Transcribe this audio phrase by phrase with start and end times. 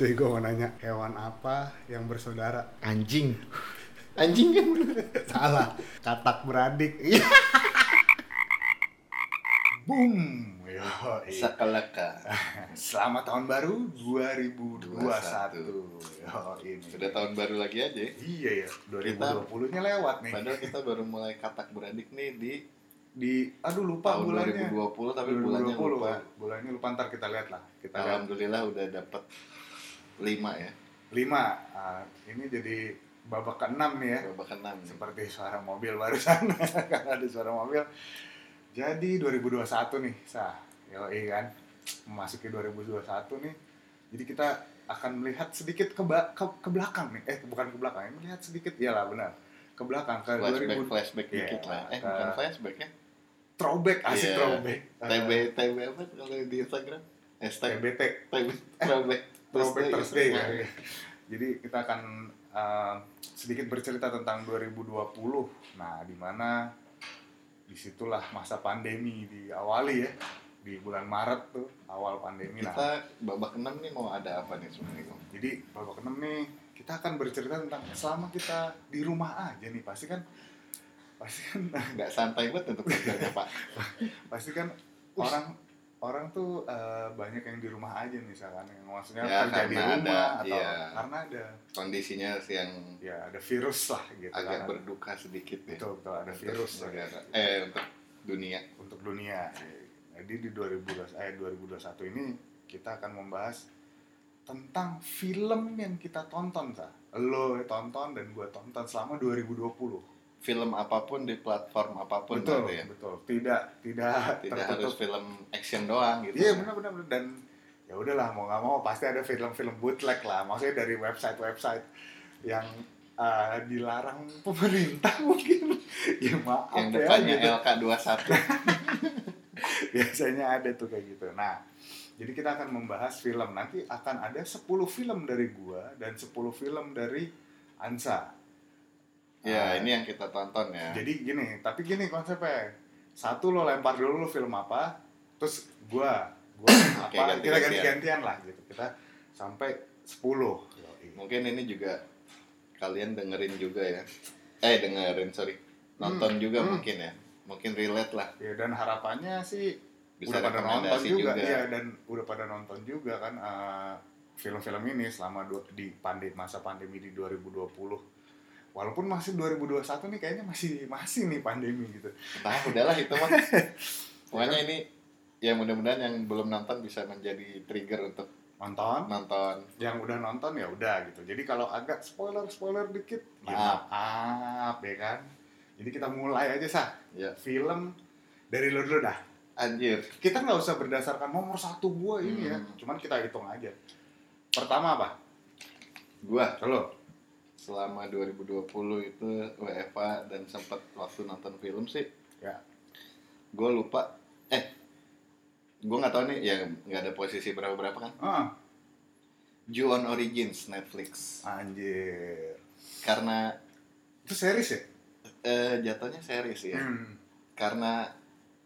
[0.00, 2.72] Cuy, gue mau nanya, hewan apa yang bersaudara?
[2.80, 3.36] Anjing.
[4.16, 4.72] Anjing kan
[5.28, 6.96] Salah, katak beradik.
[9.84, 10.16] Boom.
[10.64, 10.88] Yo,
[11.28, 12.16] Sakalaka.
[12.72, 15.04] Selamat tahun baru 2021.
[15.04, 15.84] Yo,
[16.64, 16.80] ini.
[16.80, 18.00] Sudah tahun baru lagi aja.
[18.00, 18.10] ya.
[18.24, 20.32] Iya ya, 2020-nya lewat nih.
[20.32, 22.52] Padahal kita baru mulai katak beradik nih di
[23.12, 24.72] Di aduh lupa tahun bulannya.
[24.72, 25.92] 2020 tapi bulannya 2020.
[25.92, 26.10] lupa.
[26.40, 27.60] Bulannya lupa ntar kita lihat lah.
[27.84, 29.22] Kita lihat Alhamdulillah udah dapat
[30.20, 30.70] 5 ya.
[31.10, 31.32] 5.
[31.72, 32.92] Ah, ini jadi
[33.26, 34.20] babak ke-6 nih ya.
[34.30, 36.44] Babak keenam seperti suara mobil barusan
[36.90, 37.82] karena ada suara mobil
[38.70, 39.66] jadi 2021
[40.00, 40.54] nih sah
[40.88, 41.50] yoi kan
[42.06, 43.02] memasuki 2021
[43.42, 43.54] nih
[44.10, 44.46] jadi kita
[44.86, 49.06] akan melihat sedikit ke, ke, ke belakang nih eh bukan ke belakang melihat sedikit iyalah
[49.06, 49.34] benar
[49.74, 51.82] ke belakang ke Flashback 2000 flashback Iya, dikit lah.
[51.88, 52.88] Eh ke- bukan flashback ya.
[53.56, 54.36] throwback asik Iya.
[54.38, 57.02] throwback TB TB apa kalau di Instagram?
[57.38, 58.48] Hashtag TBT TB
[58.78, 60.34] throwback throwback Thursday.
[60.34, 60.66] Ya
[61.30, 62.00] jadi kita akan
[62.50, 64.90] uh, sedikit bercerita tentang 2020
[65.78, 66.74] nah di mana
[67.70, 70.10] di situlah masa pandemi diawali ya
[70.60, 72.88] di bulan Maret tuh awal pandemi nah Kita
[73.22, 75.14] babak keenam nih mau ada apa nih sebenarnya?
[75.32, 76.40] Jadi babak keenam nih
[76.74, 80.20] kita akan bercerita tentang selama kita di rumah aja nih pasti kan
[81.16, 81.62] pasti kan
[81.94, 83.46] Nggak santai banget untuk kerjanya Pak.
[84.26, 84.68] pasti kan
[85.14, 85.54] orang
[86.00, 90.00] orang tuh uh, banyak yang di rumah aja misalkan yang maksudnya Ya, kerja di rumah
[90.00, 90.72] ada, atau iya.
[90.96, 94.66] karena ada Kondisinya sih yang ya ada virus lah gitu agak kan.
[94.66, 95.76] berduka sedikit ya.
[95.76, 97.18] betul betul ada Untuk virus ya, negara.
[97.30, 97.84] Eh untuk
[98.20, 98.60] dunia.
[98.76, 99.40] untuk dunia
[100.16, 102.24] jadi di 2020 eh 2021 ini
[102.64, 103.56] kita akan membahas
[104.40, 111.04] tentang film yang kita tonton sa lo tonton dan gue tonton selama 2020 Film apa
[111.04, 112.84] pun di platform apa pun betul berarti ya.
[112.88, 116.36] betul tidak tidak, Tidak tertutup harus film action doang gitu.
[116.40, 117.06] iya benar benar benar.
[117.12, 117.24] dan
[117.84, 121.84] ya udahlah mau nggak mau pasti ada film-film bootleg lah maksudnya dari website-website
[122.40, 122.64] yang
[123.14, 125.76] eh, dilarang pemerintah mungkin
[126.24, 127.48] ya maaf Yang ya depannya gitu.
[127.60, 128.08] LK21.
[129.92, 131.60] biasanya ada tuh kayak gitu nah
[132.16, 136.86] jadi kita akan membahas film nanti akan ada 10 film dari gua dan 10 film
[136.92, 137.28] dari
[137.80, 138.39] Ansa
[139.42, 140.92] ya, Ah, ini yang kita tonton ya.
[140.92, 142.72] jadi gini tapi gini konsepnya
[143.12, 145.00] satu lo lempar dulu lo film apa
[145.36, 146.68] terus gua gua
[147.04, 148.20] apa kita ganti-gantian.
[148.20, 148.86] lah gitu kita
[149.32, 149.72] sampai
[150.04, 150.26] 10
[151.10, 152.00] Mungkin ini juga
[152.74, 154.00] kalian dengerin juga ya.
[154.58, 155.52] Eh dengerin sorry.
[155.96, 156.70] Nonton Hmm, juga hmm.
[156.70, 157.12] mungkin ya.
[157.44, 158.28] Mungkin relate lah.
[158.36, 159.76] ya dan harapannya sih
[160.16, 161.40] Bisa udah pada nonton juga, juga.
[161.40, 163.94] iya dan udah pada nonton juga kan eh,
[164.34, 167.68] film-film ini selama du- di pandemi masa pandemi di 2020
[168.70, 173.30] walaupun masih 2021 nih kayaknya masih masih nih pandemi gitu Entah udahlah itu mah.
[174.26, 174.76] Pokoknya ini
[175.38, 179.56] ya mudah-mudahan yang belum nonton bisa menjadi trigger untuk nonton nonton.
[179.76, 183.88] yang udah nonton ya udah gitu jadi kalau agak spoiler spoiler dikit ya Maaf.
[183.88, 185.18] maaf ya kan
[185.74, 187.96] jadi kita mulai aja sah Ya, film
[188.46, 189.16] dari lu dulu dah
[189.56, 190.04] anjir.
[190.20, 192.76] kita nggak usah berdasarkan nomor satu gua ini ya Hmm.
[192.76, 193.72] cuman kita hitung aja
[194.52, 195.08] pertama apa
[196.20, 196.99] Gua Halo.
[197.60, 198.64] Selama 2020
[199.06, 202.08] itu WFA dan sempat waktu nonton film sih
[202.40, 202.56] Ya.
[203.50, 204.16] gue lupa
[204.48, 204.64] eh
[205.78, 208.46] gue nggak tahu nih ya nggak ada posisi berapa berapa kan Ah,
[209.66, 212.56] Ju-on Origins Netflix anjir.
[213.00, 213.52] karena
[214.24, 214.80] Itu series ya?
[215.42, 217.12] eh, jatuhnya series ya Hmm.
[217.52, 218.08] karena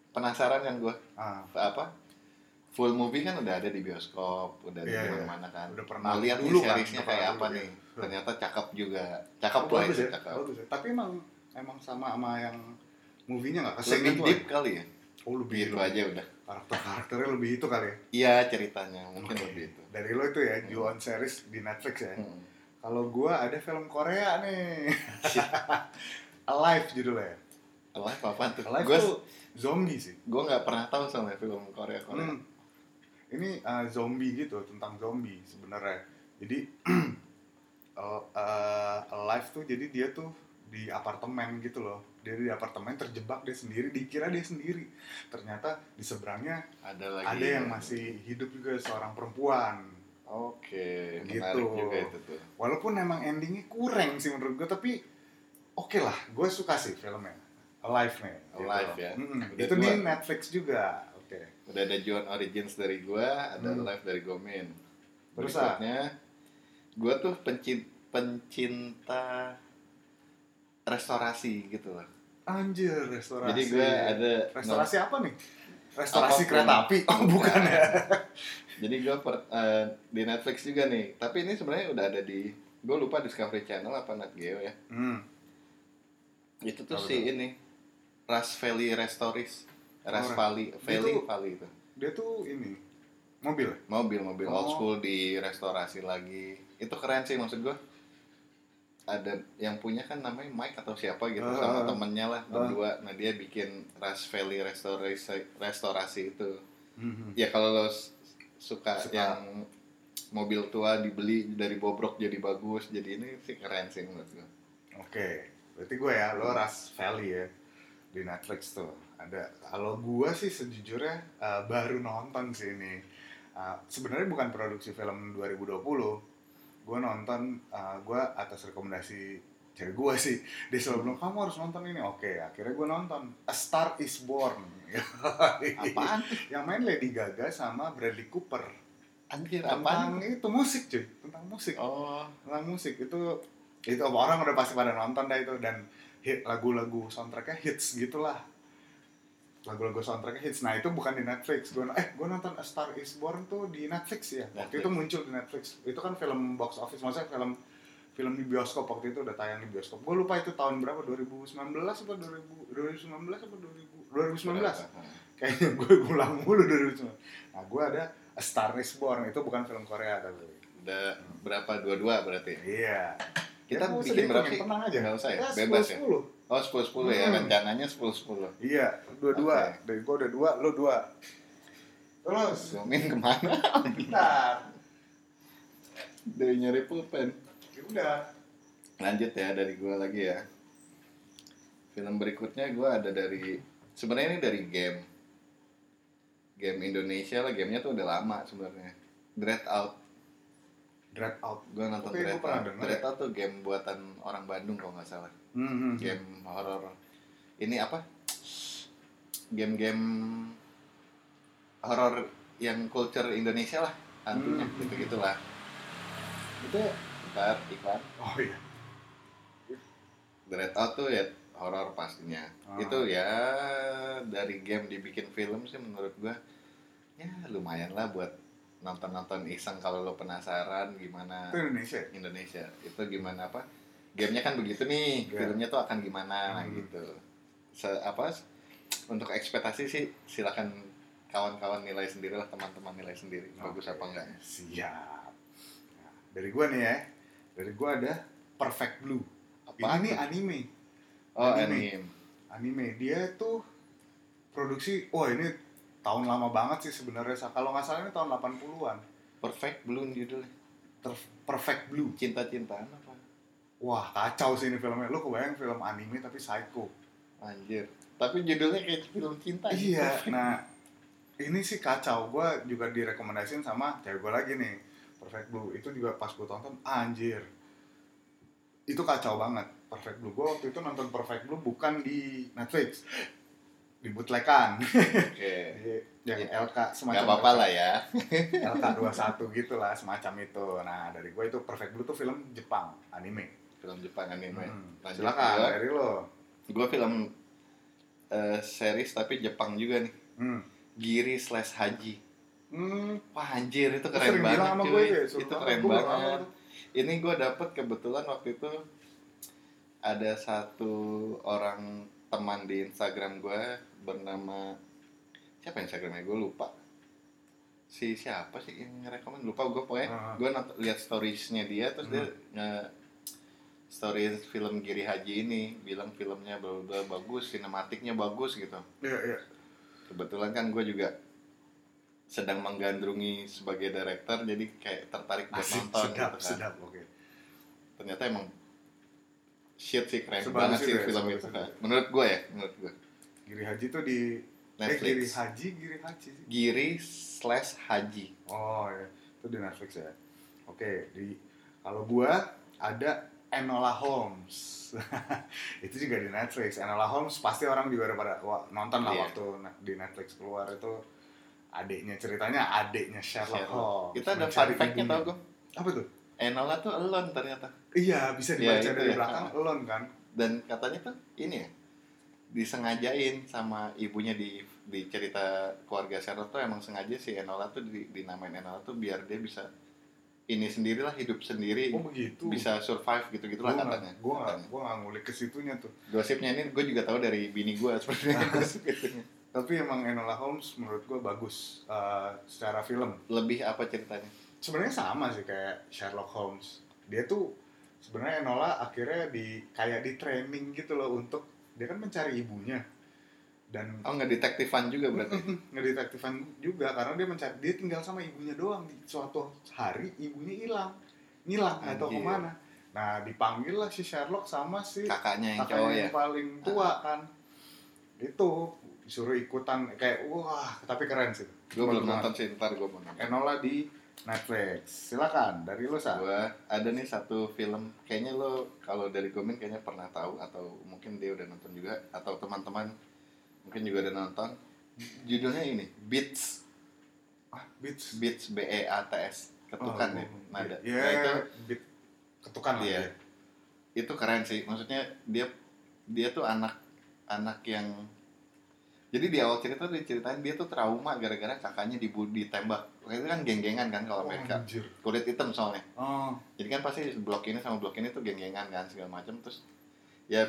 [0.09, 1.91] penasaran kan gue Ah, apa
[2.71, 5.25] full movie kan udah ada di bioskop udah Iya, di iya.
[5.25, 7.83] mana kan Udah pernah mau lihat nih dulu kan, seriesnya kayak apa dulu, nih iya.
[7.97, 9.05] Ternyata cakep juga
[9.39, 10.11] cakep lah bagus itu ya?
[10.13, 10.67] cakep Bagus ya.
[10.67, 11.11] Tapi emang
[11.53, 12.57] emang sama sama yang
[13.25, 14.85] movie-nya nggak ke sini lebih deep kali ya
[15.25, 17.97] Oh, lebih lebih- aja udah Karakter-karakternya lebih itu kali ya?
[18.13, 22.13] iya ceritanya mungkin lebih itu Dari lo itu ya, Ju on series di Netflix ya.
[22.15, 22.45] Hmm.
[22.77, 24.93] Kalau gua ada film Korea nih.
[26.47, 27.33] Alive judulnya.
[27.95, 28.65] Alive apa tuh?
[28.67, 29.17] Alive tuh
[29.55, 30.13] zombie sih.
[30.21, 32.27] gue nggak pernah tahu sama film Korea Korea.
[32.27, 32.43] Hmm.
[33.31, 36.05] Ini uh, zombie gitu tentang zombie sebenarnya.
[36.37, 36.69] Jadi
[37.97, 40.31] uh, uh, Alive tuh jadi dia tuh
[40.69, 42.03] di apartemen gitu loh.
[42.25, 44.89] Dia di apartemen terjebak dia sendiri, dikira dia sendiri.
[45.29, 47.27] Ternyata di seberangnya Ada lagi.
[47.31, 49.87] ada yang masih hidup juga seorang perempuan.
[50.25, 51.37] Oke, Gitu.
[51.39, 52.39] menarik juga itu tuh.
[52.57, 54.91] Walaupun emang endingnya kurang sih menurut gue, tapi
[55.75, 57.37] oke lah, gue suka sih filmnya.
[57.85, 58.37] Alive nih.
[58.57, 59.03] Alive gitu.
[59.05, 59.13] ya.
[59.15, 59.41] Mm-mm.
[59.55, 60.01] Udah Itu di dua.
[60.01, 60.83] Netflix juga.
[61.21, 61.39] Oke.
[61.69, 63.85] Udah ada John Origins dari gue, ada Hmm.
[63.85, 64.67] Live dari Gomin.
[65.37, 65.77] Terus, ah?
[65.77, 65.99] Berikutnya,
[66.95, 69.55] gue tuh pencin- pencinta
[70.85, 72.07] restorasi gitu loh.
[72.45, 73.51] Anjir, restorasi.
[73.51, 75.35] Jadi gue ada Restorasi apa nih?
[75.95, 76.51] Restorasi Apa pun.
[76.51, 76.99] kereta api?
[77.07, 77.81] Oh, bukan ya.
[78.83, 79.17] Jadi gue
[80.11, 81.17] di Netflix juga nih.
[81.17, 82.53] Tapi ini sebenarnya udah ada di
[82.85, 84.75] gue lupa Discovery Channel apa Nat Geo ya.
[84.91, 85.25] Hmm.
[86.61, 87.33] Itu tuh si tahu.
[87.33, 87.47] ini
[88.25, 89.65] Ras Valley Restoris.
[90.03, 91.69] Ras Oh, Valley, Dia Valley, tuh- Valley itu.
[91.95, 92.77] Dia tuh ini
[93.45, 93.69] mobil.
[93.87, 94.73] Mobil-mobil old Oh.
[94.73, 96.57] school di restorasi lagi.
[96.77, 97.77] Itu keren sih maksud gue.
[99.05, 101.87] Ada yang punya kan namanya Mike atau siapa gitu Ah, sama ah.
[101.87, 102.51] temennya lah Ah.
[102.51, 102.91] berdua.
[103.01, 106.57] Nah dia bikin Ras Valley restorasi restorasi itu.
[106.97, 107.37] Hmm.
[107.37, 107.87] Ya kalau lo
[108.57, 109.13] suka, Suka.
[109.13, 109.69] yang
[110.31, 114.49] mobil tua dibeli dari bobrok jadi bagus, jadi ini sih keren sih menurut gue.
[114.97, 115.29] Oke,
[115.77, 117.45] berarti gue ya, lo Ras Valley ya
[118.09, 119.53] di Netflix tuh ada.
[119.61, 123.05] Kalau gue sih sejujurnya eh, baru nonton sih ini.
[123.55, 125.81] Eh, Sebenarnya bukan produksi film 2020.
[126.85, 127.57] Gue nonton,
[128.05, 129.39] gue atas rekomendasi
[129.73, 130.37] cewek gue sih.
[130.69, 131.99] Dia selalu bilang kamu harus nonton ini.
[131.99, 134.61] Oke, akhirnya gue nonton A Star Is Born.
[135.83, 136.21] Apaan?
[136.47, 138.63] Yang main Lady Gaga sama Bradley Cooper.
[139.25, 140.21] Anjir, Tentang apaan?
[140.21, 143.19] itu musik cuy, tentang musik Oh, tentang musik itu
[143.83, 145.81] itu orang udah pasti pada nonton dah itu dan
[146.21, 148.37] hit lagu-lagu soundtracknya hits gitulah
[149.65, 150.61] lagu-lagu soundtracknya hits.
[150.61, 151.73] Nah itu bukan di Netflix.
[151.73, 154.45] Gue eh gue nonton A Star Is Born tuh di Netflix ya.
[154.53, 154.81] Waktu Netflix.
[154.81, 155.65] itu muncul di Netflix.
[155.83, 157.57] Itu kan film box office maksudnya film
[158.13, 158.85] film di bioskop.
[158.85, 160.05] Waktu itu udah tayang di bioskop.
[160.05, 163.09] Gue lupa itu tahun berapa 2019 apa 2000 2019
[163.41, 167.11] apa 2000 2019 kayaknya gue ulang mulu 2019
[167.51, 168.03] nah gue ada
[168.35, 169.27] A Star Is Born.
[169.27, 170.45] Itu bukan film Korea tapi.
[170.85, 171.81] Udah berapa?
[171.81, 172.53] Dua-dua berarti.
[172.67, 173.17] iya.
[173.65, 174.99] Kita Ya, bikin berapa tenang aja.
[175.01, 175.41] Nggak usah ya?
[175.41, 175.97] Ya, Bebas ya?
[175.97, 176.34] 10, 10.
[176.45, 177.27] Oh, 10-10 ya?
[177.33, 177.37] Hmm.
[177.41, 178.61] Rencananya 10-10.
[178.61, 179.73] Iya, dua-dua.
[179.73, 179.89] Oke.
[179.89, 180.97] Dari gua udah dua, lo dua.
[182.25, 183.53] Terus, Zooming ke mana?
[183.85, 184.69] bentar.
[186.25, 187.33] Dari nyari pulpen.
[187.73, 188.17] Ya udah.
[189.01, 190.41] Lanjut ya dari gua lagi ya.
[191.97, 193.61] Film berikutnya gua ada dari
[193.97, 195.01] sebenarnya ini dari game.
[196.61, 198.93] Game Indonesia lah, gamenya tuh udah lama sebenarnya.
[199.37, 200.04] Dread Out.
[201.15, 201.63] Dread out.
[201.71, 202.67] Gua nonton Oke, Dread Out.
[202.83, 205.31] Dread Out tuh game buatan orang Bandung kalau nggak salah.
[205.55, 205.95] Hmm, hmm.
[206.03, 206.91] Game horor.
[207.63, 208.03] Ini apa?
[209.55, 210.03] Game-game
[211.87, 212.27] horor
[212.59, 213.95] yang culture Indonesia lah.
[214.27, 214.77] Hantunya Hmm.
[214.83, 215.39] gitu-gitulah.
[216.67, 216.83] Itu
[217.31, 218.03] ntar iklan.
[218.19, 218.59] Oh iya.
[220.51, 221.23] Dread Out tuh ya
[221.55, 222.43] horor pastinya.
[222.67, 222.83] Ah.
[222.83, 223.31] Itu ya
[224.27, 226.35] dari game dibikin film sih menurut gua
[227.15, 228.35] ya lumayan lah buat
[228.85, 232.01] nonton-nonton iseng kalau lo penasaran gimana Itu Indonesia.
[232.13, 232.65] Indonesia.
[232.81, 233.65] Itu gimana apa?
[234.13, 235.41] Gamenya kan begitu nih, Ya.
[235.41, 236.77] filmnya tuh akan gimana Hmm.
[236.77, 237.03] gitu.
[237.73, 238.31] Se apa
[239.09, 240.71] untuk ekspektasi sih silakan
[241.27, 244.27] kawan-kawan nilai sendiri lah teman-teman nilai sendiri bagus Oke, apa enggak.
[244.39, 245.33] Siap.
[245.97, 246.97] Nah, dari gua nih ya.
[247.55, 248.15] Dari gua ada
[248.55, 249.25] Perfect Blue.
[249.65, 250.61] Apaan Ini nih anime.
[251.35, 251.75] Oh, anime.
[251.91, 252.07] anime.
[252.49, 252.87] Anime.
[252.95, 253.67] Dia tuh
[254.55, 255.51] produksi, wah ini
[256.05, 257.49] tahun lama banget sih sebenarnya.
[257.51, 258.99] Kalau nggak salah ini tahun 80-an.
[259.41, 260.51] Perfect Blue judulnya.
[261.01, 262.13] Ter- Perfect Blue.
[262.13, 263.13] Cinta-cintaan apa?
[263.81, 265.09] Wah kacau sih ini filmnya.
[265.09, 266.93] Lo kebayang film anime tapi psycho.
[267.41, 267.89] Anjir.
[268.21, 269.73] Tapi judulnya kayak film cinta.
[269.73, 270.21] Iya.
[270.29, 270.61] Nah
[271.41, 272.29] ini sih kacau.
[272.29, 274.75] Gue juga direkomendasiin sama cewek gue lagi nih.
[275.25, 275.73] Perfect Blue.
[275.73, 277.41] Itu juga pas gue tonton anjir.
[278.85, 279.69] Itu kacau banget.
[279.89, 280.37] Perfect Blue.
[280.37, 283.05] Gue waktu itu nonton Perfect Blue bukan di Netflix.
[284.05, 284.77] Di bootlegan.
[285.33, 285.57] Oke.
[286.25, 286.61] yang Ya.
[286.61, 287.93] LK semacam Gak apa-apa lah ya.
[288.53, 290.67] LK21 gitu lah semacam itu.
[290.81, 293.49] Nah dari gue itu Perfect Blue tuh film Jepang anime.
[293.77, 294.61] Film Jepang anime.
[294.61, 295.01] Hmm.
[295.01, 295.69] Lanjut Silakan gua.
[295.71, 296.11] dari lo.
[296.67, 297.13] Gue film
[298.29, 300.13] eh, series tapi Jepang juga nih.
[300.37, 300.61] Hmm.
[300.95, 302.15] Giri slash Haji.
[302.69, 304.91] Hmm, Wah anjir itu keren sering banget sama cuy.
[304.91, 306.09] gue ya, itu keren Gue banget.
[306.11, 306.41] nonton.
[306.93, 308.71] Ini gue dapet kebetulan waktu itu
[310.01, 310.95] ada satu
[311.43, 313.63] orang teman di Instagram gue
[314.05, 314.77] bernama
[315.59, 316.69] siapa Instagramnya gue lupa
[317.87, 320.35] si siapa sih yang ngerekomen lupa gue pokoknya Ah.
[320.35, 322.69] gue nonton lihat storiesnya dia terus dia nge
[323.89, 329.19] stories film Giri Haji ini bilang filmnya bla bla bla, bagus sinematiknya bagus gitu Iya,
[329.25, 329.39] iya.
[330.07, 331.15] kebetulan kan gue juga
[332.27, 336.41] sedang menggandrungi sebagai director jadi kayak tertarik buat Asik, nonton sedap, gitu kan.
[336.43, 337.03] sedap, oke.
[337.95, 338.47] ternyata emang
[339.77, 341.47] shit sih keren banget sih ya, film itu.
[341.49, 341.69] kan.
[341.79, 342.93] menurut gue ya menurut gue
[343.45, 344.19] Giri Haji tuh di
[344.75, 346.45] Eh, Netflix Giri Haji, Giri Haji sih.
[346.47, 349.07] Giri slash Haji Oh, ya.
[349.39, 350.11] Itu di Netflix ya.
[350.67, 351.39] Oke, di
[351.79, 352.43] kalau gua
[352.77, 354.91] ada Enola Holmes.
[355.85, 356.77] itu juga di Netflix.
[356.77, 359.23] Enola Holmes pasti orang juga udah pada wah, nonton lah Iya.
[359.25, 359.45] waktu
[359.81, 360.91] di Netflix keluar itu
[361.71, 363.71] adiknya ceritanya adiknya Sherlock, Sherlock.
[363.71, 364.15] Holmes.
[364.17, 365.37] kita ada fun fact-nya tau gue
[365.73, 366.07] Apa tuh?
[366.37, 369.17] Enola tuh elon ternyata Iya, bisa Iya, dibaca itu dari ya.
[369.17, 370.03] belakang elon kan.
[370.35, 371.69] dan katanya tuh ini ya
[372.55, 375.43] disengajain sama ibunya di di cerita
[375.85, 379.67] keluarga Sherlock tuh emang sengaja si Enola tuh di, dinamain Enola tuh biar dia bisa
[380.45, 382.47] ini sendirilah hidup sendiri oh begitu.
[382.47, 384.69] bisa survive gitu gitulah Gua nggak- katanya gua nggak katanya.
[384.69, 385.93] gua nggak ngulik ke situnya tuh.
[386.09, 389.25] Gosipnya ini gue juga tahu dari bini gue sebenarnya gosip itunya.
[389.51, 393.17] tapi emang Enola Holmes menurut gua bagus eh, secara film.
[393.27, 394.29] Lebih apa ceritanya?
[394.61, 396.85] Sebenarnya sama sih kayak Sherlock Holmes.
[397.09, 397.57] Dia tuh
[397.99, 402.79] sebenarnya Enola akhirnya di kayak di training gitu loh untuk dia kan mencari ibunya.
[403.75, 405.35] Dan oh nggak detektifan juga berarti?
[405.75, 408.87] Ngedetektifan juga karena dia mencari dia tinggal sama ibunya doang.
[408.87, 410.91] Di suatu hari ibunya hilang.
[411.43, 412.23] Ngilang nggak tahu Anjir.
[412.23, 412.51] ke mana.
[412.95, 415.99] Nah dipanggil lah si Sherlock sama si kakaknya yang kakaknya cowok ya?
[415.99, 417.21] yang paling tua kan.
[418.23, 418.51] Itu
[419.05, 421.51] disuruh ikutan kayak wah tapi keren sih.
[421.75, 423.19] Gue belum nonton sih ntar gue mau nonton.
[423.19, 423.91] Enola di
[424.23, 425.11] Netflix.
[425.11, 426.17] Silakan dari lo sa.
[426.17, 427.93] Gue ada nih satu film.
[428.07, 432.39] Kayaknya lo kalau dari Gomin kayaknya pernah tahu atau mungkin dia udah nonton juga atau
[432.39, 432.89] teman-teman
[433.67, 434.51] mungkin juga udah nonton.
[435.27, 436.63] Judulnya ini Beats.
[437.51, 438.17] Ah beats.
[438.17, 439.53] Beats B E A T S.
[439.69, 440.77] Ketukan Oh, ya nada.
[440.87, 441.33] ya nah itu
[441.67, 441.83] beat.
[442.41, 443.01] Ketukan Iya.
[443.03, 443.03] ya.
[443.95, 444.63] itu keren sih.
[444.65, 445.47] Maksudnya dia
[446.07, 446.79] dia tuh anak
[447.27, 447.87] anak yang
[449.15, 453.41] jadi di awal cerita tuh diceritain dia tuh trauma gara-gara kakaknya dibu ditembak itu kan
[453.41, 454.83] geng-gengan kan kalau Oh, Amerika anjir.
[455.01, 458.85] kulit hitam soalnya Oh, jadi kan pasti blok ini sama blok ini tuh geng-gengan kan
[458.85, 459.63] segala macam terus
[460.27, 460.43] ya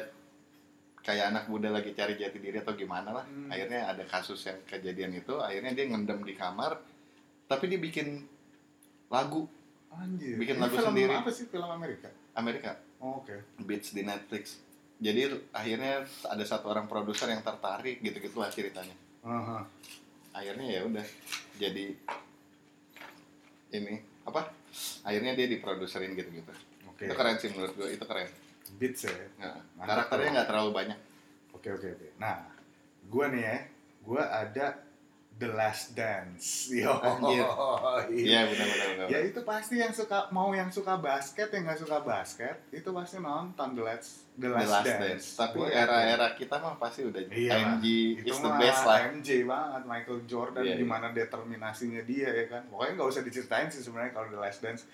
[0.98, 3.48] kayak anak muda lagi cari jati diri atau gimana lah Hmm.
[3.48, 6.81] akhirnya ada kasus yang kejadian itu akhirnya dia ngendem di kamar
[7.45, 8.25] tapi dia bikin
[9.07, 9.45] lagu
[9.91, 10.36] anjir.
[10.36, 11.13] Bikin Ini lagu film sendiri.
[11.13, 12.10] apa sih film Amerika?
[12.34, 13.38] Amerika Oh, Oke.
[13.62, 14.64] Beats di Netflix
[15.00, 19.66] jadi akhirnya ada satu orang produser yang tertarik gitu-gitu lah ceritanya Aha.
[20.32, 21.06] akhirnya ya udah
[21.60, 21.86] jadi
[23.75, 24.52] ini apa
[25.04, 26.52] akhirnya dia diproduserin gitu-gitu
[26.92, 27.12] Oke.
[27.12, 28.30] itu keren sih menurut gue itu keren
[28.75, 29.14] Beats ya.
[29.38, 31.00] Nah, Mantap karakternya nggak terlalu banyak
[31.66, 32.08] Oke oke oke.
[32.22, 32.46] Nah,
[33.10, 33.58] gua nih ya,
[34.06, 34.78] gua ada
[35.36, 36.48] The Last Dance.
[36.72, 36.96] Yo.
[36.96, 37.44] Anjir.
[38.10, 41.75] iya benar benar benar Ya itu pasti yang suka mau yang suka basket yang nggak
[41.77, 45.00] suka basket itu pasti nonton The Last The The Last, Last Dance.
[45.01, 45.25] Dance.
[45.36, 47.51] Tapi Gua era-era kita mah pasti udah Iya.
[47.70, 47.86] MG
[48.18, 48.98] itu is the mah best lah.
[49.10, 50.80] MJ banget Michael Jordan Iya, iya.
[50.80, 54.88] gimana determinasinya dia ya kan pokoknya nggak usah diceritain sih sebenarnya kalau The Last Dance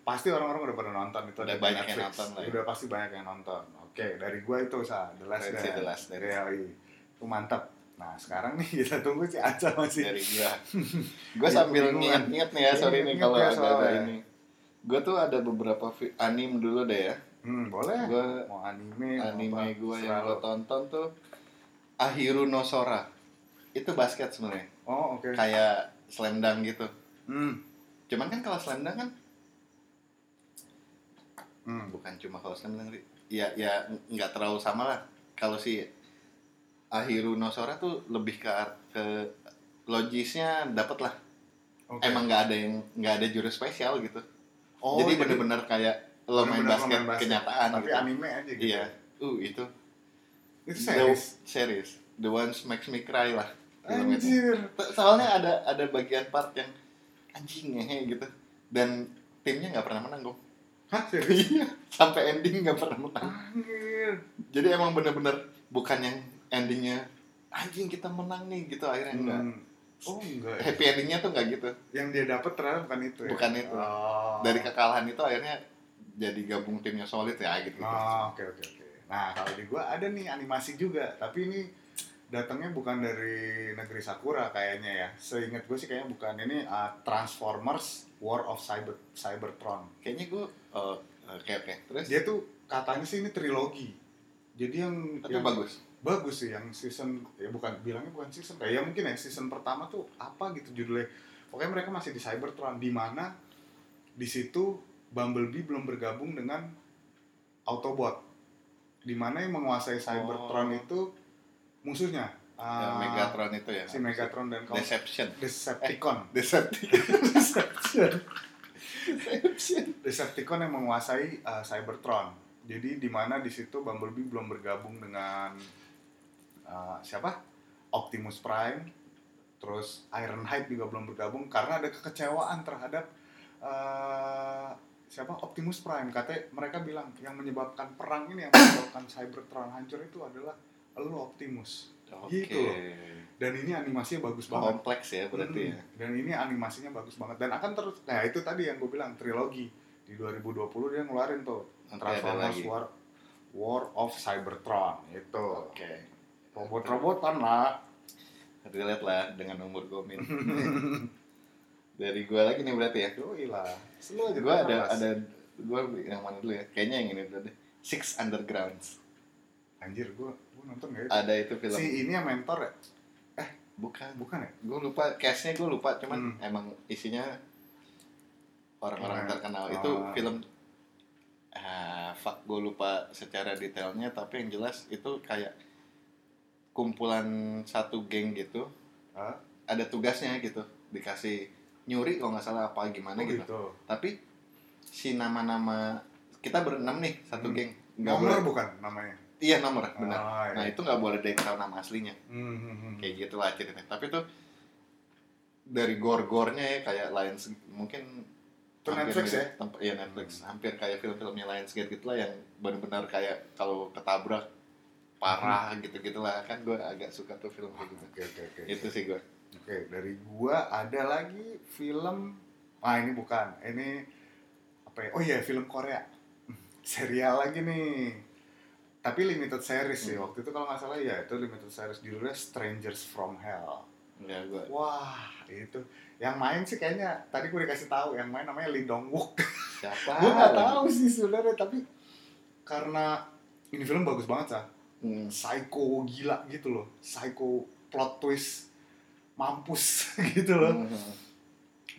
[0.00, 2.06] pasti orang-orang udah pada nonton itu Udah banyak yang Netflix.
[2.14, 2.48] nonton lah ya.
[2.48, 6.04] udah pasti banyak yang nonton oke dari gua itu sa The Last Dance The Last
[6.08, 6.22] Dance.
[6.22, 6.70] Iya, iya.
[7.12, 7.62] itu mantap
[7.98, 10.52] nah sekarang nih kita tunggu si Aca masih dari gua.
[11.38, 12.30] gua sambil Kebingungan.
[12.30, 14.16] niat-niat nih ya, sorry nih kalau ya ada, ada ini.
[14.80, 17.16] Gua tuh ada beberapa anime dulu deh ya.
[17.40, 20.38] hmm, boleh Gua mau anime anime apa, gua yang gua lo.
[20.38, 21.08] tonton tuh
[21.96, 23.02] Ahiru no Sora.
[23.70, 24.70] Itu basket sebenarnya.
[24.84, 26.86] oh oke Kayak slam dunk gitu.
[27.26, 27.52] hmm.
[28.06, 29.10] Cuman kan kalau slam dunk kan
[31.64, 31.92] Hmm.
[31.92, 32.94] bukan cuma kalau slam dunk.
[32.94, 33.00] Ri.
[33.28, 33.68] Ya ya
[34.08, 35.00] nggak terlalu sama lah.
[35.34, 35.84] Kalau si
[36.88, 38.48] Ahiru no Sora tuh lebih ke
[38.92, 39.04] ke
[39.84, 41.14] logisnya dapet lah.
[41.88, 42.04] Oke.
[42.04, 44.20] Emang nggak ada yang nggak ada jurus spesial gitu.
[44.78, 45.96] oh, jadi bener-bener kayak
[46.30, 47.20] lo main basket, main basket.
[47.26, 47.96] kenyataan tapi gitu.
[47.98, 48.84] anime aja gitu Iya.
[49.18, 49.64] Uh itu
[50.68, 51.90] itu The series series.
[52.20, 53.48] The Ones Makes Me Cry lah.
[53.88, 56.68] anjir Soalnya ada ada bagian part yang
[57.32, 58.26] anjing ngehe gitu.
[58.68, 59.08] Dan
[59.40, 60.38] timnya nggak pernah menang, Gong.
[60.92, 61.64] hah Iya.
[61.88, 63.26] Sampai ending nggak pernah menang.
[63.32, 64.12] anjir
[64.52, 65.36] Jadi emang bener-bener
[65.72, 66.16] bukan yang
[66.48, 67.04] endingnya
[67.48, 69.40] anjing kita menang nih gitu akhirnya enggak.
[69.40, 69.56] Hmm.
[70.06, 70.62] oh enggak ya?
[70.68, 71.68] Happy endingnya tuh nggak gitu.
[71.96, 73.74] yang dia dapat ternyata bukan itu ya Bukan itu.
[73.74, 74.38] oh.
[74.44, 75.54] Dari kekalahan itu akhirnya
[76.18, 77.78] jadi gabung timnya solid ya gitu.
[77.80, 78.86] Oke oke oke.
[79.08, 81.60] Nah, kalau di gua ada nih animasi juga, tapi ini
[82.28, 85.08] datangnya bukan dari negeri Sakura kayaknya ya.
[85.16, 89.88] Seingat gue sih kayaknya bukan ini uh, Transformers War of Cyber Cybertron.
[90.04, 90.44] Kayaknya gue
[90.76, 91.74] oh, oke oke.
[91.88, 93.88] Terus Dia tuh katanya sih ini trilogi.
[94.60, 95.80] Jadi yang tapi yang bagus.
[95.98, 99.86] Bagus sih yang season ya bukan bilangnya bukan season kayak ya mungkin ya season pertama
[99.86, 101.10] tuh apa gitu judulnya.
[101.48, 103.32] Pokoknya mereka masih di Cybertron di mana
[104.12, 104.78] di situ
[105.08, 106.68] Bumblebee belum bergabung dengan
[107.64, 108.20] Autobot.
[109.00, 110.78] Di mana yang menguasai Cybertron Oh.
[110.78, 110.98] itu
[111.82, 112.28] musuhnya.
[112.28, 113.86] Ya, Ah, Megatron itu ya.
[113.86, 115.30] si Megatron dan kaum Deception.
[115.38, 116.26] Decepticon.
[116.34, 117.20] Decepticon.
[117.38, 118.12] Deception.
[119.06, 119.84] Deception.
[120.02, 122.34] Decepticon yang menguasai uh, Cybertron.
[122.66, 125.54] Jadi di mana di situ Bumblebee belum bergabung dengan
[126.68, 127.40] uh, siapa?
[127.90, 128.84] Optimus Prime.
[129.58, 133.10] Terus Ironhide juga belum bergabung karena ada kekecewaan terhadap
[133.58, 134.70] uh,
[135.10, 135.34] siapa?
[135.42, 136.12] Optimus Prime.
[136.14, 140.54] Katanya mereka bilang yang menyebabkan perang ini yang menyebabkan Cybertron hancur itu adalah
[140.98, 141.90] lo Optimus.
[142.08, 142.46] Oke.
[142.46, 142.76] Gitu loh.
[143.38, 144.82] Dan ini animasinya bagus banget.
[144.82, 145.82] Kompleks ya berarti Hmm, ya.
[145.94, 147.96] Dan ini animasinya bagus banget dan akan terus.
[148.06, 149.70] Nah itu tadi yang gue bilang trilogi
[150.02, 152.58] di 2020 dia ngeluarin tuh Transformers.
[152.66, 152.84] War
[153.54, 156.17] War of Cybertron itu Oke.
[156.52, 157.84] Robot-robotan lah.
[158.68, 160.20] relate lah dengan umur Gomin.
[162.00, 163.10] Dari gue lagi nih berarti ya.
[163.16, 163.64] Yoi lah.
[164.36, 165.08] Gue ada ada
[165.56, 166.62] gue yang mana dulu ya?
[166.70, 167.54] Kayaknya yang ini dulu deh.
[167.80, 169.00] Six Undergrounds.
[169.80, 171.22] Anjir, gua gua nonton gak ya?
[171.22, 171.74] Ada itu film.
[171.74, 172.70] Si ini yang mentor ya?
[173.78, 174.10] Bukan.
[174.18, 174.50] Bukan ya?
[174.60, 176.34] Gue lupa cast-nya gue lupa cuman Hmm.
[176.44, 177.24] emang isinya
[178.78, 179.64] orang-orang Oh, terkenal.
[179.64, 179.74] oh.
[179.74, 180.36] Itu film
[181.50, 185.50] ah fuck gue lupa secara detailnya tapi yang jelas itu kayak
[186.78, 187.26] kumpulan
[187.64, 188.70] satu geng gitu
[189.12, 189.34] Hah?
[189.66, 191.50] ada tugasnya gitu dikasih
[191.84, 193.42] nyuri kalau nggak salah apa gimana Oh, gitu.
[193.42, 193.60] gitu.
[193.84, 194.14] tapi
[194.84, 195.98] si nama-nama
[196.38, 197.56] kita berenam nih satu Hmm.
[197.56, 199.14] geng nggak Nomor boleh bukan namanya?
[199.38, 200.54] iya nomor benar Ah, iya.
[200.54, 202.94] nah itu nggak boleh ada yang tahu nama aslinya Hmm, hmm, hmm.
[202.96, 204.22] kayak gitu lah ceritanya tapi tuh
[205.64, 208.24] dari gore-gornya ya kayak Lions mungkin
[208.78, 209.44] Itu Netflix ya?
[209.54, 214.48] temp- iya Netflix hampir kayak film-filmnya Lionsgate gitu lah yang benar-benar kayak kalau ketabrak
[215.18, 215.80] parah Hmm.
[215.80, 218.62] gitu gitulah kan gue agak suka tuh film kayak gitu Oke, oke, oke.
[218.66, 219.20] itu sih gue
[219.50, 222.36] Oke, dari gua ada lagi film
[222.78, 223.48] ah ini bukan.
[223.58, 224.04] Ini
[224.84, 225.10] apa ya?
[225.10, 226.04] Oh iya, film Korea.
[226.84, 228.12] Serial lagi nih.
[228.98, 230.14] Tapi limited series sih.
[230.14, 230.24] Hmm.
[230.24, 233.88] Waktu itu kalau nggak salah ya itu limited series judulnya Strangers from Hell.
[234.20, 235.14] ya gue Wah,
[235.46, 235.78] itu
[236.16, 239.38] yang main sih kayaknya tadi gue dikasih tahu yang main namanya Lee Dong Wook.
[239.78, 241.86] siapa gue nggak tahu sih sebenarnya tapi
[242.62, 243.22] karena
[243.70, 244.64] ini film bagus banget sah
[244.98, 245.30] Hmm.
[245.30, 246.86] psycho gila gitu loh.
[246.98, 248.74] Psycho plot twist
[249.38, 250.74] mampus gitu loh.
[250.74, 251.12] Hmm.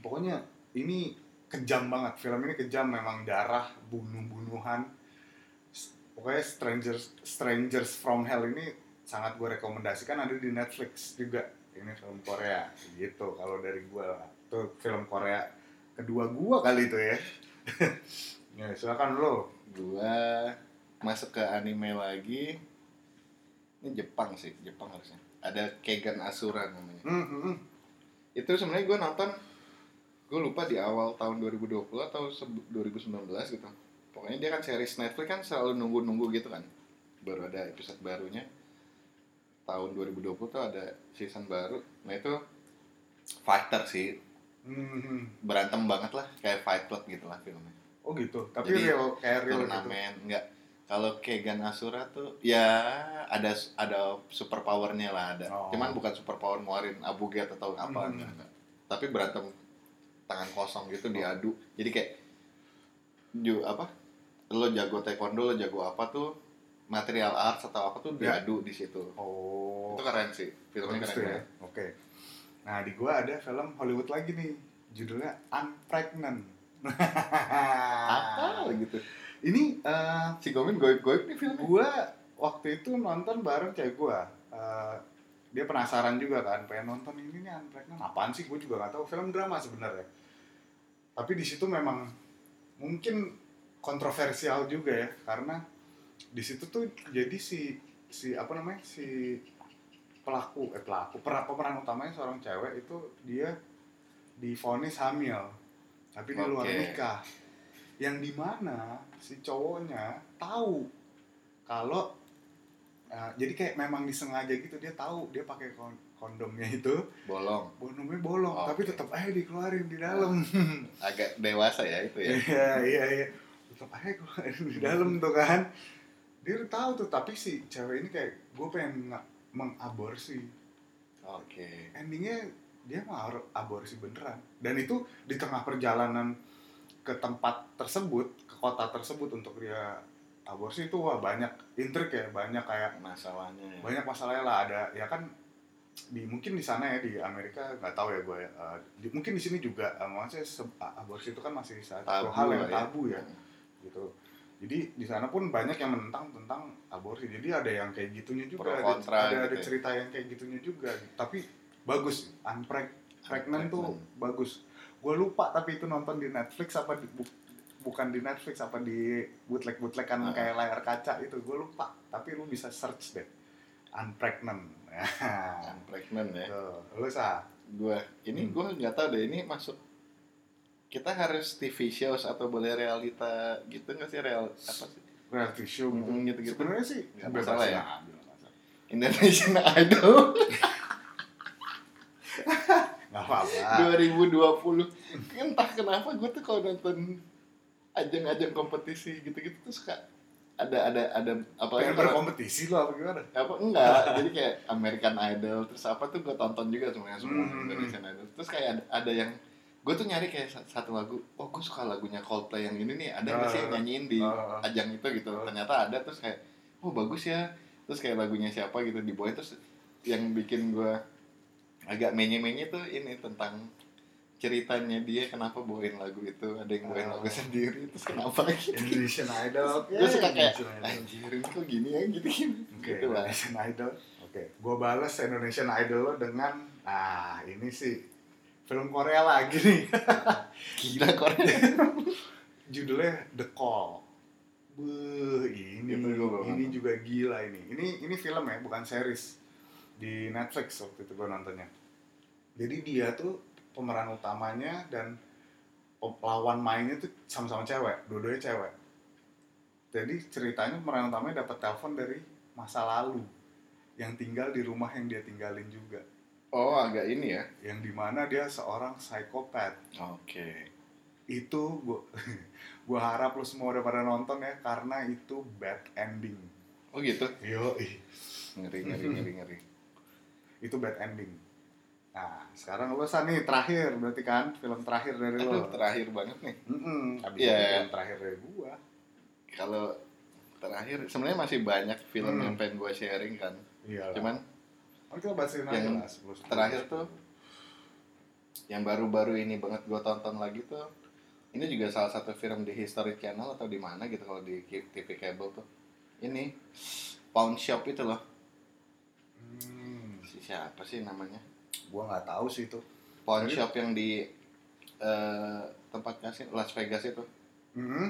[0.04, 0.44] pokoknya
[0.76, 1.16] ini
[1.48, 2.20] kejam banget.
[2.20, 4.86] Film ini kejam memang darah bunuh-bunuhan.
[6.16, 8.76] Pokoknya strangers strangers from hell ini
[9.08, 11.48] sangat gue rekomendasikan ada di Netflix juga.
[11.74, 12.68] Ini film Korea
[13.00, 14.28] gitu kalau dari gue lah.
[14.52, 15.60] Itu film Korea
[16.00, 17.18] kedua gua kali itu ya.
[18.60, 19.48] Ya silakan lo.
[19.72, 20.52] Gua
[21.00, 22.60] masuk ke anime lagi
[23.80, 25.20] ini Jepang sih Jepang harusnya.
[25.40, 27.04] Ada Kegan Asura namanya.
[27.08, 27.58] Hmm, hmm, hmm.
[28.38, 29.30] itu sebenarnya gue nonton
[30.30, 33.70] gue lupa di awal tahun 2020 atau sebe- 2019 gitu.
[34.14, 36.62] Pokoknya dia kan series Netflix kan selalu nunggu-nunggu gitu kan.
[37.24, 38.46] Baru ada episode barunya.
[39.66, 41.82] Tahun 2020 tuh ada season baru.
[42.06, 42.34] Nah itu
[43.42, 44.20] fighter sih.
[44.60, 45.22] Hmm, hmm.
[45.42, 47.74] berantem banget lah kayak Fight Club gitu lah filmnya.
[48.04, 49.72] Oh gitu, tapi Jadi, real kayak real gitu.
[49.72, 50.44] turnamen enggak
[50.90, 52.66] kalau Kegan Asura tuh ya
[53.24, 55.70] ada ada super powernya lah ada Oh.
[55.70, 58.18] cuman bukan super power ngeluarin abuget atau apa Hmm.
[58.18, 58.50] enggak,
[58.88, 59.46] tapi berantem
[60.26, 62.12] tangan kosong gitu diadu jadi kayak
[63.36, 63.86] ju apa
[64.50, 66.34] lo jago taekwondo lo jago apa tuh
[66.88, 68.42] material arts atau apa tuh Ya.
[68.42, 69.94] diadu di situ Oh.
[69.94, 71.40] itu keren sih filmnya keren tuh ya.
[71.62, 71.86] Oke.
[72.62, 74.54] Nah di gua ada film Hollywood lagi nih,
[74.92, 76.42] judulnya Unpregnant.
[78.10, 78.98] apa gitu
[79.40, 81.90] Ini eh, si Gomin goib-goib nih filmnya gua
[82.40, 84.28] waktu itu nonton bareng cewek gua.
[84.52, 84.96] Eh,
[85.50, 87.98] dia penasaran juga kan, pengen nonton ini nih Unpregnant.
[87.98, 88.46] Apaan sih?
[88.46, 89.04] Gue juga nggak tahu.
[89.10, 90.06] Film drama sebenarnya.
[91.18, 92.06] Tapi di situ memang
[92.78, 93.34] mungkin
[93.82, 95.58] kontroversial juga ya, karena
[96.30, 97.74] di situ tuh jadi si
[98.10, 99.38] si apa namanya si
[100.26, 103.50] pelaku eh pelaku peran pemeran utamanya seorang cewek itu dia
[104.38, 105.50] difonis hamil
[106.14, 106.76] tapi di luar Oke.
[106.76, 107.20] nikah
[108.00, 110.88] yang di mana si cowoknya tahu
[111.64, 112.16] kalau
[113.06, 116.96] eh, jadi kayak memang disengaja gitu dia tahu dia pakai kon- kondomnya itu.
[117.24, 117.72] Bolong.
[117.76, 118.68] Kondomnya bolong Oke.
[118.72, 120.40] tapi tetap aja dikeluarin di dalam.
[121.08, 122.36] Agak dewasa ya itu ya?
[122.36, 123.28] Iya iya iya.
[123.72, 125.62] Tetap aja keluarin di dalam tuh kan.
[126.44, 130.40] Dia udah tahu tuh tapi si cewek ini kayak gue pengen nge- mengaborsi.
[131.24, 131.92] Oke.
[131.92, 132.48] Endingnya
[132.84, 134.40] dia mau aborsi beneran.
[134.58, 136.36] Dan itu di tengah perjalanan
[137.10, 139.98] ke tempat tersebut ke kota tersebut untuk dia
[140.46, 143.82] aborsi itu wah banyak intrik ya banyak kayak masalahnya ya.
[143.82, 145.26] banyak masalahnya lah ada ya kan
[146.10, 149.34] di mungkin di sana ya di Amerika nggak tahu ya gue ya eh, di- mungkin
[149.34, 152.72] di sini juga eh, maksudnya se- aborsi itu kan masih satu hal yang ya.
[152.72, 153.22] tabu ya
[153.82, 154.14] gitu
[154.60, 158.70] jadi di sana pun banyak yang menentang tentang aborsi jadi ada yang kayak gitunya juga
[158.70, 159.64] Pro ada, kontra ada, gitu ada ya.
[159.66, 161.42] cerita yang kayak gitunya juga tapi
[161.84, 162.88] bagus unpreg
[163.20, 164.18] pregnant tuh Unpregnant.
[164.18, 164.52] bagus
[165.00, 167.36] gue lupa tapi itu nonton di Netflix apa di, bu-
[167.80, 170.32] bukan di Netflix apa di bootleg bootleg kan Ah.
[170.32, 173.28] kayak layar kaca itu gue lupa tapi lu bisa search deh
[173.92, 174.68] unpregnant
[175.64, 178.52] I'm pregnant ya Tuh, lu sah gue ini Hmm.
[178.52, 179.78] gue nggak tahu deh ini masuk
[180.88, 183.30] kita harus TV shows atau boleh realita
[183.66, 186.54] gitu nggak sih real apa sih reality show gitu gitu-gitu.
[186.56, 187.82] sebenarnya sih Nggak masalah ya?
[187.86, 188.52] masalah.
[188.90, 190.34] Indonesian Idol
[193.30, 194.90] apa-apa 2020
[195.38, 197.22] entah kenapa gue tuh kalau nonton
[197.92, 199.96] ajang-ajang kompetisi gitu-gitu tuh suka
[200.56, 203.22] ada ada ada apalagi Pengen berkompetisi lo apa gimana?
[203.30, 207.64] apa enggak jadi kayak American Idol terus apa tuh gue tonton juga semuanya semua Hmm.
[207.66, 209.32] Indonesian Idol terus kayak ada, ada yang
[209.80, 213.10] gue tuh nyari kayak sa- satu lagu oh gue suka lagunya Coldplay yang ini nih
[213.14, 213.74] ada nggak sih yang Ah.
[213.74, 214.60] nyanyiin di Ah.
[214.62, 215.44] ajang itu gitu Ah.
[215.44, 216.44] ternyata ada terus kayak
[216.80, 217.48] oh bagus ya
[217.86, 219.56] terus kayak lagunya siapa gitu dibawain terus
[220.02, 220.92] yang bikin gue
[221.90, 223.66] agak menye-menye tuh ini tentang
[224.40, 229.28] ceritanya dia kenapa bawain lagu itu ada yang bawain lagu sendiri terus kenapa gitu Indonesian
[229.28, 229.84] Idol.
[229.92, 230.88] gue suka kayak Indonesian Idol.
[230.88, 233.92] anjir ini kok gini ya gitu gini Oke, gitu lah Indonesian Idol.
[234.24, 236.54] Oke, gua balas Indonesian Idol lo dengan
[236.88, 238.00] ah ini sih
[238.64, 239.82] film Korea lagi nih.
[240.80, 241.58] gila Korea
[242.74, 244.06] Judulnya The Call.
[244.78, 247.74] Beuh, ini ini juga gila ini.
[247.76, 249.42] Ini ini film ya, bukan series.
[250.00, 251.79] Di Netflix waktu itu gua nontonnya.
[252.56, 253.38] Jadi dia tuh
[253.76, 255.20] pemeran utamanya dan
[256.00, 258.74] lawan mainnya tuh sama-sama cewek, dua-duanya cewek.
[259.90, 262.18] Jadi ceritanya pemeran utamanya dapat telepon dari
[262.54, 263.24] masa lalu
[264.00, 266.00] yang tinggal di rumah yang dia tinggalin juga,
[266.56, 269.76] oh agak ini ya yang di mana dia seorang psikopat.
[270.00, 270.52] oke
[271.30, 272.02] Itu gua
[272.88, 276.40] gua harap lu semua udah pada nonton ya karena itu bad ending.
[276.90, 277.78] oh gitu Yo,
[278.58, 279.58] ngeri ngeri ngeri ngeri
[280.66, 281.32] itu bad ending.
[282.20, 285.72] Nah, sekarang lu San nih terakhir berarti kan film terakhir dari Aduh, lo.
[285.72, 287.56] terakhir banget nih Mm Abis Iya.
[287.56, 288.74] itu film terakhir dari gua.
[289.50, 289.86] kalau
[290.58, 292.44] terakhir sebenarnya masih banyak film Hmm.
[292.44, 293.56] yang pengen gue sharing kan
[293.86, 294.12] Iya.
[294.12, 294.36] cuman
[295.08, 297.08] Oh, kita bahasin aja yang sebelum terakhir tuh
[298.68, 300.86] yang baru-baru ini banget gue tonton lagi tuh
[301.50, 305.16] ini juga salah satu film di History Channel atau di mana gitu kalau di TV
[305.16, 305.66] cable tuh
[306.20, 306.54] ini
[307.30, 308.22] Pawn Shop itu loh
[309.40, 311.40] Hmm, si siapa sih namanya
[311.88, 312.80] gua nggak tahu sih itu.
[313.22, 314.26] Pawn Jadi- Shop yang di
[314.98, 317.24] eh, tempat kasih Las Vegas itu
[317.72, 318.10] Hmm.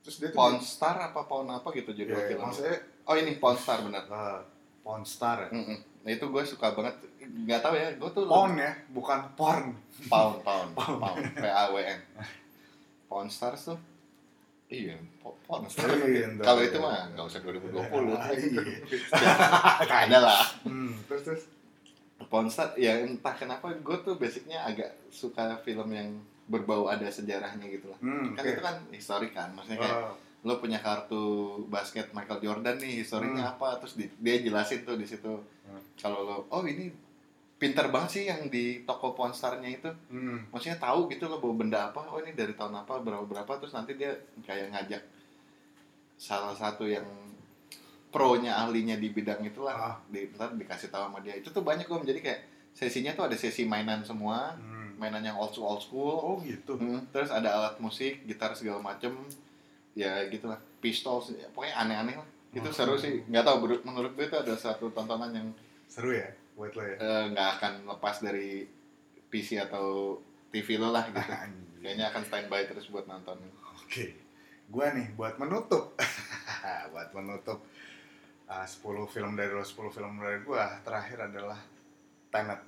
[0.00, 3.14] Terus dia tuh Pawn Star apa Pawn apa gitu Iya, judul iya, film maksudnya oh
[3.14, 4.40] ini Pawn Star benar uh,
[4.80, 5.50] Pawn Star ya.
[5.50, 5.78] Mm-mm.
[5.98, 9.76] Nah itu gue suka banget, nggak tahu ya, gue tuh Pawn ya, bukan porn.
[10.06, 12.00] pound, pound, pound, P A W N,
[13.06, 13.78] pound stars tuh,
[14.68, 14.94] iya,
[15.42, 15.90] pound stars.
[15.98, 16.44] Iya, entar.
[16.46, 18.62] Kalau itu mah nggak usah 2020, Ah, iya.
[20.06, 20.42] ada lah.
[20.62, 21.42] Hmm, terus terus.
[22.20, 26.10] Pound star, ya entah kenapa gue tuh basicnya agak suka film yang
[26.44, 27.98] berbau ada sejarahnya gitu lah.
[27.98, 28.50] Hmm, Kan oke.
[28.50, 31.22] itu kan historik kan, maksudnya kayak Oh, lo punya kartu
[31.66, 35.82] basket Michael Jordan nih historinya apa terus di- dia jelasin tuh di situ Hmm.
[35.94, 36.88] kalau lo oh ini
[37.54, 40.48] pinter banget sih yang di toko Ponstarnya itu hmm.
[40.48, 43.74] maksudnya tahu gitu lo bawa benda apa oh ini dari tahun apa berapa berapa terus
[43.74, 45.02] nanti dia kayak ngajak
[46.16, 47.04] salah satu yang
[48.08, 49.96] pro-nya ahlinya di bidang itulah Ah.
[50.08, 52.40] di dikasih tahu sama dia itu tuh banyak gue jadi kayak
[52.72, 54.96] sesinya tuh ada sesi mainan semua Hmm.
[54.96, 56.74] mainan yang old school old school Oh gitu.
[56.74, 59.14] Hmm, terus ada alat musik, gitar segala macem,
[59.92, 62.28] ya gitulah, pistols, ya, pokoknya aneh-aneh lah.
[62.50, 62.72] Itu Oh.
[62.72, 65.48] seru sih, nggak tahu menurut, menurut gue itu ada satu tontonan yang
[65.86, 66.96] Seru ya buat lo ya.
[66.96, 68.66] eh, nggak akan lepas dari
[69.26, 70.18] PC atau
[70.48, 71.14] TV lo lah gitu.
[71.82, 73.38] Kayaknya akan standby terus buat nonton.
[73.78, 74.16] Oke,
[74.66, 75.94] gua nih buat menutup,
[76.92, 77.62] buat menutup
[78.48, 80.80] uh, 10 film dari lo, 10 film dari gua.
[80.80, 81.60] Terakhir adalah
[82.28, 82.60] Tenet.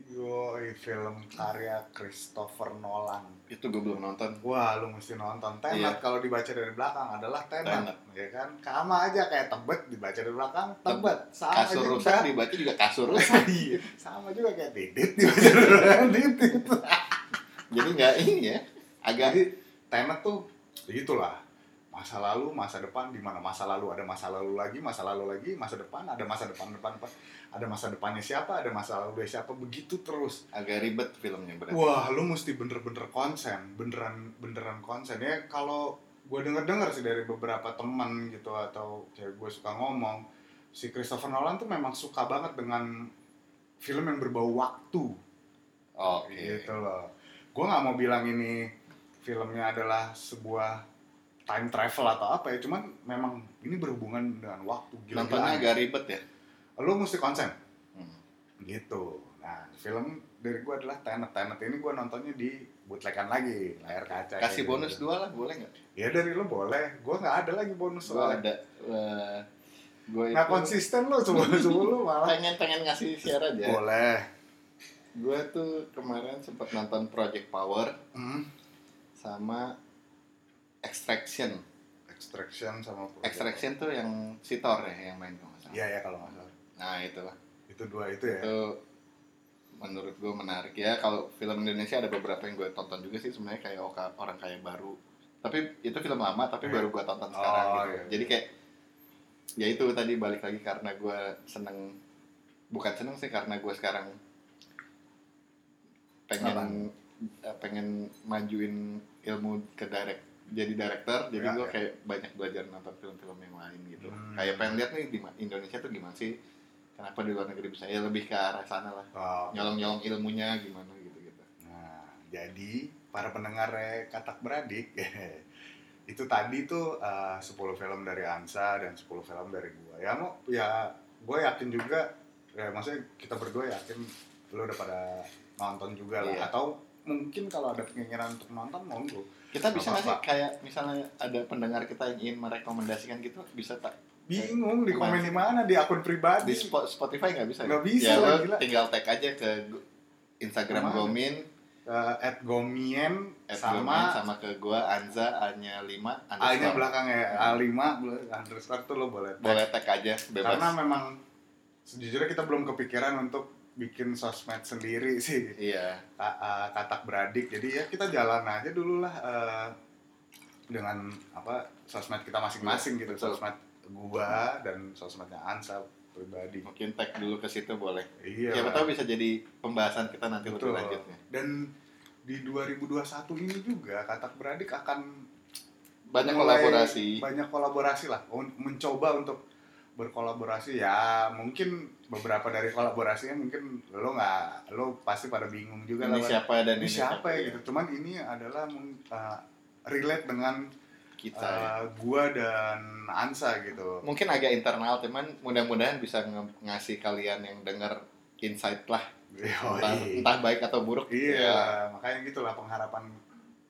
[0.00, 3.20] Yoi, film karya Christopher Nolan.
[3.46, 4.32] Itu gue belum nonton.
[4.42, 5.60] Wah, lu mesti nonton.
[5.60, 6.00] Tenet Iya.
[6.00, 7.96] kalau dibaca dari belakang adalah Tenet, Tenet.
[8.10, 8.48] ya kan?
[8.58, 11.18] Sama aja kayak tebet dibaca dari belakang, tebet.
[11.30, 11.90] Sama Kasur juga.
[11.94, 13.44] rusak dibaca juga kasur rusak.
[13.46, 16.52] Iya, sama juga kayak Didit dibaca dari belakang Didit.
[17.70, 18.58] Jadi nggak ini ya,
[19.04, 19.42] agak Jadi
[19.86, 20.38] Tenet tuh
[20.88, 21.34] itulah
[22.00, 25.52] masa lalu, masa depan di mana masa lalu ada masa lalu lagi, masa lalu lagi,
[25.52, 27.10] masa depan ada masa depan depan depan
[27.52, 30.48] ada masa depannya siapa, ada masa lalu dia siapa begitu terus.
[30.48, 31.76] agak ribet filmnya berarti.
[31.76, 35.44] Wah, lu mesti bener-bener konsen, beneran beneran konsen ya.
[35.44, 40.24] Kalau gue denger-dengar sih dari beberapa teman gitu atau cewek gue suka ngomong,
[40.72, 43.04] si Christopher Nolan tuh memang suka banget dengan
[43.80, 45.04] film yang berbau waktu
[45.96, 46.32] Oke.
[46.32, 48.70] gitu loh gue nggak mau bilang ini
[49.26, 50.86] filmnya adalah sebuah
[51.50, 56.04] time travel atau apa ya cuman memang ini berhubungan dengan waktu gila Nontonnya agak ribet
[56.08, 56.20] ya.
[56.78, 57.50] lo mesti konsen
[57.90, 58.14] Hmm.
[58.62, 62.50] gitu nah film dari gue adalah Tenet Tenet ini gue nontonnya di
[62.82, 64.70] bootlegan lagi layar kaca Kasih gitu.
[64.70, 65.72] bonus dua lah, boleh nggak?
[65.92, 68.54] ya dari lo boleh gue nggak ada lagi bonus Gue ada.
[68.84, 69.38] eh,
[70.06, 73.66] gue nggak konsisten lo coba coba lo malah pengen pengen ngasih share aja.
[73.66, 74.16] boleh
[75.12, 78.46] Gue tuh kemarin sempat nonton Project Power hmm.
[79.12, 79.74] sama
[81.00, 81.50] Extraction.
[82.10, 84.08] extraction sama Extraction tuh yang
[84.38, 85.72] si Thor ya yang main kalau nggak salah.
[85.72, 87.36] iya ya kalau nggak salah Nah itu lah.
[87.66, 88.56] itu dua itu ya Itu
[89.74, 90.92] menurut gue menarik ya.
[90.96, 93.80] Kalau film Indonesia ada beberapa yang gue tonton juga sih sebenarnya kayak
[94.14, 94.92] orang kaya baru.
[95.40, 96.74] tapi itu film lama tapi Iya.
[96.76, 98.02] baru gua tonton sekarang Oh, gitu iya.
[98.10, 98.44] jadi kayak
[99.56, 101.96] ya itu tadi balik lagi karena gua seneng
[102.68, 104.12] bukan seneng sih karena gua sekarang
[106.28, 106.92] pengen
[107.40, 107.88] eh, pengen
[108.22, 111.70] majuin ilmu ke direct jadi director jadi Ya, gua ya.
[111.70, 114.34] kayak banyak belajar nonton film-film yang lain gitu Hmm.
[114.34, 116.34] kayak pengen lihat nih di Indonesia tuh gimana sih
[116.92, 120.90] kenapa di luar negeri bisa ya lebih ke arah sana lah Oh, nyolong-nyolong ilmunya gimana
[120.96, 122.72] gitu gitu Nah, jadi
[123.08, 123.70] para pendengar
[124.06, 124.92] katak beradik
[126.06, 129.94] itu tadi tuh eh, 10 film dari Ansa dan 10 film dari gua.
[129.96, 132.10] Ya mau ya gue yakin juga
[132.50, 133.98] ya maksudnya kita berdua yakin
[134.50, 134.98] lo udah pada
[135.56, 136.42] nonton juga lah Iya.
[136.48, 139.22] atau mungkin kalau ada keinginan untuk nonton monggo.
[139.50, 143.96] kita bisa nggak sih kayak misalnya ada pendengar kita yang ingin merekomendasikan gitu bisa tak
[144.24, 146.46] Bingung di komen di mana di akun pribadi.
[146.46, 147.84] di Spo- Spotify nggak bisa Nggak ya?
[147.84, 148.56] bisa ya lah, gila.
[148.56, 149.48] tinggal tag aja ke
[150.38, 150.96] Instagram Ke mana?
[150.96, 151.34] Gomin
[151.82, 155.98] Eh, at Gomien at sama sama ke gua Anza A-nya 5
[156.30, 157.74] A-nya belakang ya A5
[158.30, 159.42] underscore tuh lo boleh tag.
[159.42, 161.18] boleh tag aja bebas karena memang
[161.82, 165.54] sejujurnya kita belum kepikiran untuk bikin sosmed sendiri sih.
[165.56, 165.98] Iya.
[166.18, 167.50] Eh, katak beradik.
[167.50, 169.68] Jadi ya kita jalan aja dulu lah eh,
[170.70, 173.12] dengan apa sosmed kita masing-masing gitu.
[173.14, 173.34] Betul.
[173.34, 173.56] sosmed
[173.90, 175.82] gua dan sosmednya Ansa
[176.14, 176.62] pribadi.
[176.62, 178.06] Mungkin tag dulu ke situ boleh.
[178.22, 178.54] Iya.
[178.54, 180.70] Siapa tahu bisa jadi pembahasan kita nanti Betul.
[180.70, 181.16] lebih lanjutnya.
[181.30, 181.46] Dan
[182.22, 185.26] di 2021 ini juga katak beradik akan
[186.10, 187.22] banyak kolaborasi.
[187.22, 188.22] banyak kolaborasi lah.
[188.34, 189.50] Mencoba untuk
[189.98, 196.18] berkolaborasi ya mungkin beberapa dari kolaborasinya mungkin lo nggak lo pasti pada bingung juga ini
[196.18, 197.70] lah siapa dan ini siapa ya gitu.
[197.70, 198.66] Cuman ini adalah
[199.12, 199.38] uh,
[199.86, 200.66] relate dengan
[201.20, 201.68] kita ya.
[201.68, 204.00] uh, gua dan Ansa gitu.
[204.02, 208.02] Mungkin agak internal teman mudah-mudahan bisa nge- ngasih kalian yang dengar
[208.40, 209.04] insight lah.
[209.30, 211.06] Entah, entah baik atau buruk.
[211.12, 211.60] Iya ya.
[211.94, 213.06] makanya gitulah pengharapan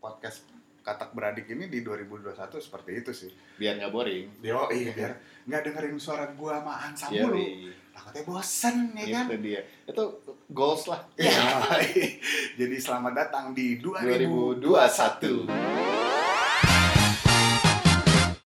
[0.01, 0.49] podcast
[0.91, 5.13] katak beradik ini di 2021 seperti itu sih biar nggak boring yo iya biar
[5.47, 7.71] nggak dengerin suara gua sama Ansa Iya, mulu iya.
[7.95, 10.05] takutnya bosen ya kan itu dia itu
[10.51, 11.39] goals lah Iya.
[12.59, 16.10] Jadi selamat datang di 2021 2021.